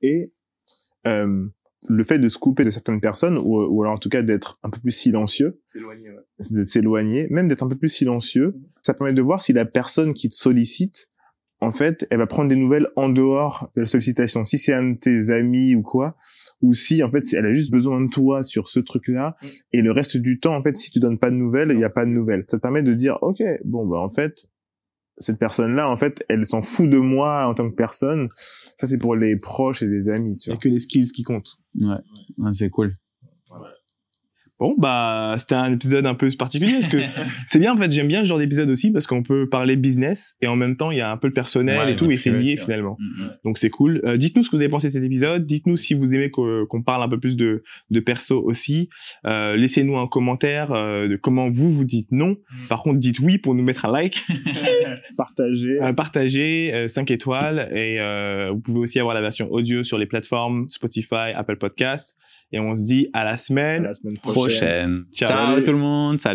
Et 0.01 0.31
euh, 1.07 1.47
le 1.87 2.03
fait 2.03 2.17
de 2.17 2.27
se 2.27 2.37
couper 2.37 2.63
de 2.63 2.71
certaines 2.71 2.99
personnes, 2.99 3.37
ou, 3.37 3.63
ou 3.63 3.83
alors 3.83 3.93
en 3.93 3.97
tout 3.97 4.09
cas 4.09 4.23
d'être 4.23 4.59
un 4.63 4.69
peu 4.69 4.79
plus 4.79 4.91
silencieux, 4.91 5.61
de 6.49 6.63
s'éloigner, 6.63 7.27
même 7.29 7.47
d'être 7.47 7.63
un 7.63 7.69
peu 7.69 7.77
plus 7.77 7.89
silencieux, 7.89 8.55
ça 8.81 8.93
permet 8.93 9.13
de 9.13 9.21
voir 9.21 9.41
si 9.41 9.53
la 9.53 9.65
personne 9.65 10.13
qui 10.13 10.29
te 10.29 10.35
sollicite, 10.35 11.09
en 11.61 11.71
fait, 11.71 12.05
elle 12.11 12.17
va 12.17 12.27
prendre 12.27 12.49
des 12.49 12.55
nouvelles 12.55 12.87
en 12.95 13.09
dehors 13.09 13.69
de 13.75 13.81
la 13.81 13.87
sollicitation. 13.87 14.43
Si 14.45 14.57
c'est 14.57 14.73
un 14.73 14.91
de 14.91 14.97
tes 14.97 15.29
amis 15.31 15.73
ou 15.75 15.81
quoi, 15.81 16.15
ou 16.61 16.73
si 16.73 17.01
en 17.01 17.09
fait 17.09 17.23
elle 17.33 17.45
a 17.45 17.53
juste 17.53 17.71
besoin 17.71 18.01
de 18.01 18.09
toi 18.09 18.43
sur 18.43 18.67
ce 18.67 18.79
truc-là, 18.79 19.35
Mm. 19.41 19.47
et 19.73 19.81
le 19.81 19.91
reste 19.91 20.17
du 20.17 20.39
temps, 20.39 20.55
en 20.55 20.61
fait, 20.63 20.77
si 20.77 20.91
tu 20.91 20.99
donnes 20.99 21.17
pas 21.17 21.31
de 21.31 21.35
nouvelles, 21.35 21.69
il 21.71 21.77
n'y 21.77 21.83
a 21.85 21.89
pas 21.89 22.05
de 22.05 22.09
nouvelles. 22.11 22.43
Ça 22.49 22.57
te 22.57 22.61
permet 22.61 22.83
de 22.83 22.93
dire, 22.93 23.17
ok, 23.21 23.41
bon 23.63 23.87
bah 23.87 23.97
en 23.99 24.09
fait, 24.09 24.47
cette 25.17 25.39
personne-là, 25.39 25.89
en 25.89 25.95
fait, 25.95 26.25
elle 26.27 26.45
s'en 26.45 26.61
fout 26.61 26.89
de 26.89 26.97
moi 26.97 27.47
en 27.47 27.53
tant 27.53 27.69
que 27.69 27.75
personne. 27.75 28.27
Ça 28.79 28.85
c'est 28.87 28.97
pour 28.97 29.15
les 29.15 29.37
proches 29.37 29.81
et 29.81 29.87
les 29.87 30.09
amis, 30.09 30.37
tu 30.37 30.49
Il 30.49 30.51
n'y 30.51 30.55
vois. 30.55 30.59
a 30.59 30.61
que 30.61 30.69
les 30.69 30.79
skills 30.81 31.07
qui 31.13 31.23
comptent. 31.23 31.55
Ouais, 31.79 31.95
Ouais, 32.37 32.51
c'est 32.51 32.69
cool. 32.69 32.97
Bon, 34.57 34.73
bah, 34.77 35.35
c'était 35.37 35.55
un 35.55 35.73
épisode 35.73 36.05
un 36.05 36.15
peu 36.15 36.29
particulier 36.37 36.73
parce 36.79 36.87
que 36.87 36.97
c'est 37.47 37.59
bien, 37.59 37.73
en 37.73 37.77
fait, 37.77 37.91
j'aime 37.91 38.07
bien 38.07 38.21
ce 38.21 38.27
genre 38.27 38.39
d'épisode 38.39 38.69
aussi 38.69 38.91
parce 38.91 39.05
qu'on 39.05 39.21
peut 39.21 39.49
parler 39.49 39.75
business 39.75 40.35
et 40.41 40.47
en 40.47 40.55
même 40.55 40.77
temps, 40.77 40.91
il 40.91 40.97
y 40.97 41.01
a 41.01 41.11
un 41.11 41.17
peu 41.17 41.27
le 41.27 41.33
personnel 41.33 41.77
Ouais, 41.77 41.91
et 41.91 41.95
tout 41.97 42.05
ouais, 42.05 42.15
et 42.15 42.17
c'est 42.17 42.31
lié 42.31 42.57
finalement. 42.57 42.95
Mm, 42.99 43.23
mm. 43.23 43.31
Donc 43.43 43.57
c'est 43.57 43.69
cool. 43.69 44.01
Euh, 44.05 44.15
dites-nous 44.15 44.43
ce 44.43 44.49
que 44.49 44.55
vous 44.55 44.61
avez 44.61 44.69
pensé 44.69 44.87
de 44.87 44.93
cet 44.93 45.03
épisode. 45.03 45.45
Dites-nous 45.45 45.75
si 45.75 45.93
vous 45.93 46.13
aimez 46.13 46.31
qu'on 46.31 46.83
parle 46.85 47.03
un 47.03 47.09
peu 47.09 47.19
plus 47.19 47.35
de, 47.35 47.63
de 47.89 47.99
perso 47.99 48.41
aussi. 48.41 48.89
Euh, 49.25 49.55
Laissez-nous 49.57 49.97
un 49.97 50.07
commentaire 50.07 50.71
euh, 50.71 51.07
de 51.09 51.15
comment 51.17 51.49
vous 51.49 51.71
vous 51.71 51.83
dites 51.83 52.11
non. 52.11 52.37
Par 52.69 52.81
contre, 52.81 52.99
dites 52.99 53.19
oui 53.19 53.37
pour 53.37 53.55
nous 53.55 53.63
mettre 53.63 53.85
un 53.85 53.91
like, 53.91 54.23
partagez, 55.17 56.73
euh, 56.73 56.87
5 56.87 57.11
étoiles 57.11 57.69
et 57.75 57.99
vous 58.51 58.59
pouvez 58.59 58.79
aussi 58.79 58.99
avoir 58.99 59.15
la 59.15 59.21
version 59.21 59.51
audio 59.51 59.83
sur 59.83 59.97
les 59.97 60.05
plateformes 60.05 60.67
Spotify, 60.69 61.33
Apple 61.35 61.57
Podcast. 61.57 62.15
Et 62.51 62.59
on 62.59 62.75
se 62.75 62.83
dit 62.85 63.09
à 63.13 63.23
la 63.23 63.31
À 63.31 63.37
semaine. 63.37 63.83
la 63.83 63.93
semaine 63.93 64.17
prochaine. 64.47 65.05
Prochaine. 65.05 65.05
Ciao. 65.13 65.55
Ciao 65.55 65.61
tout 65.61 65.71
le 65.71 65.77
monde. 65.77 66.19
Salut. 66.19 66.33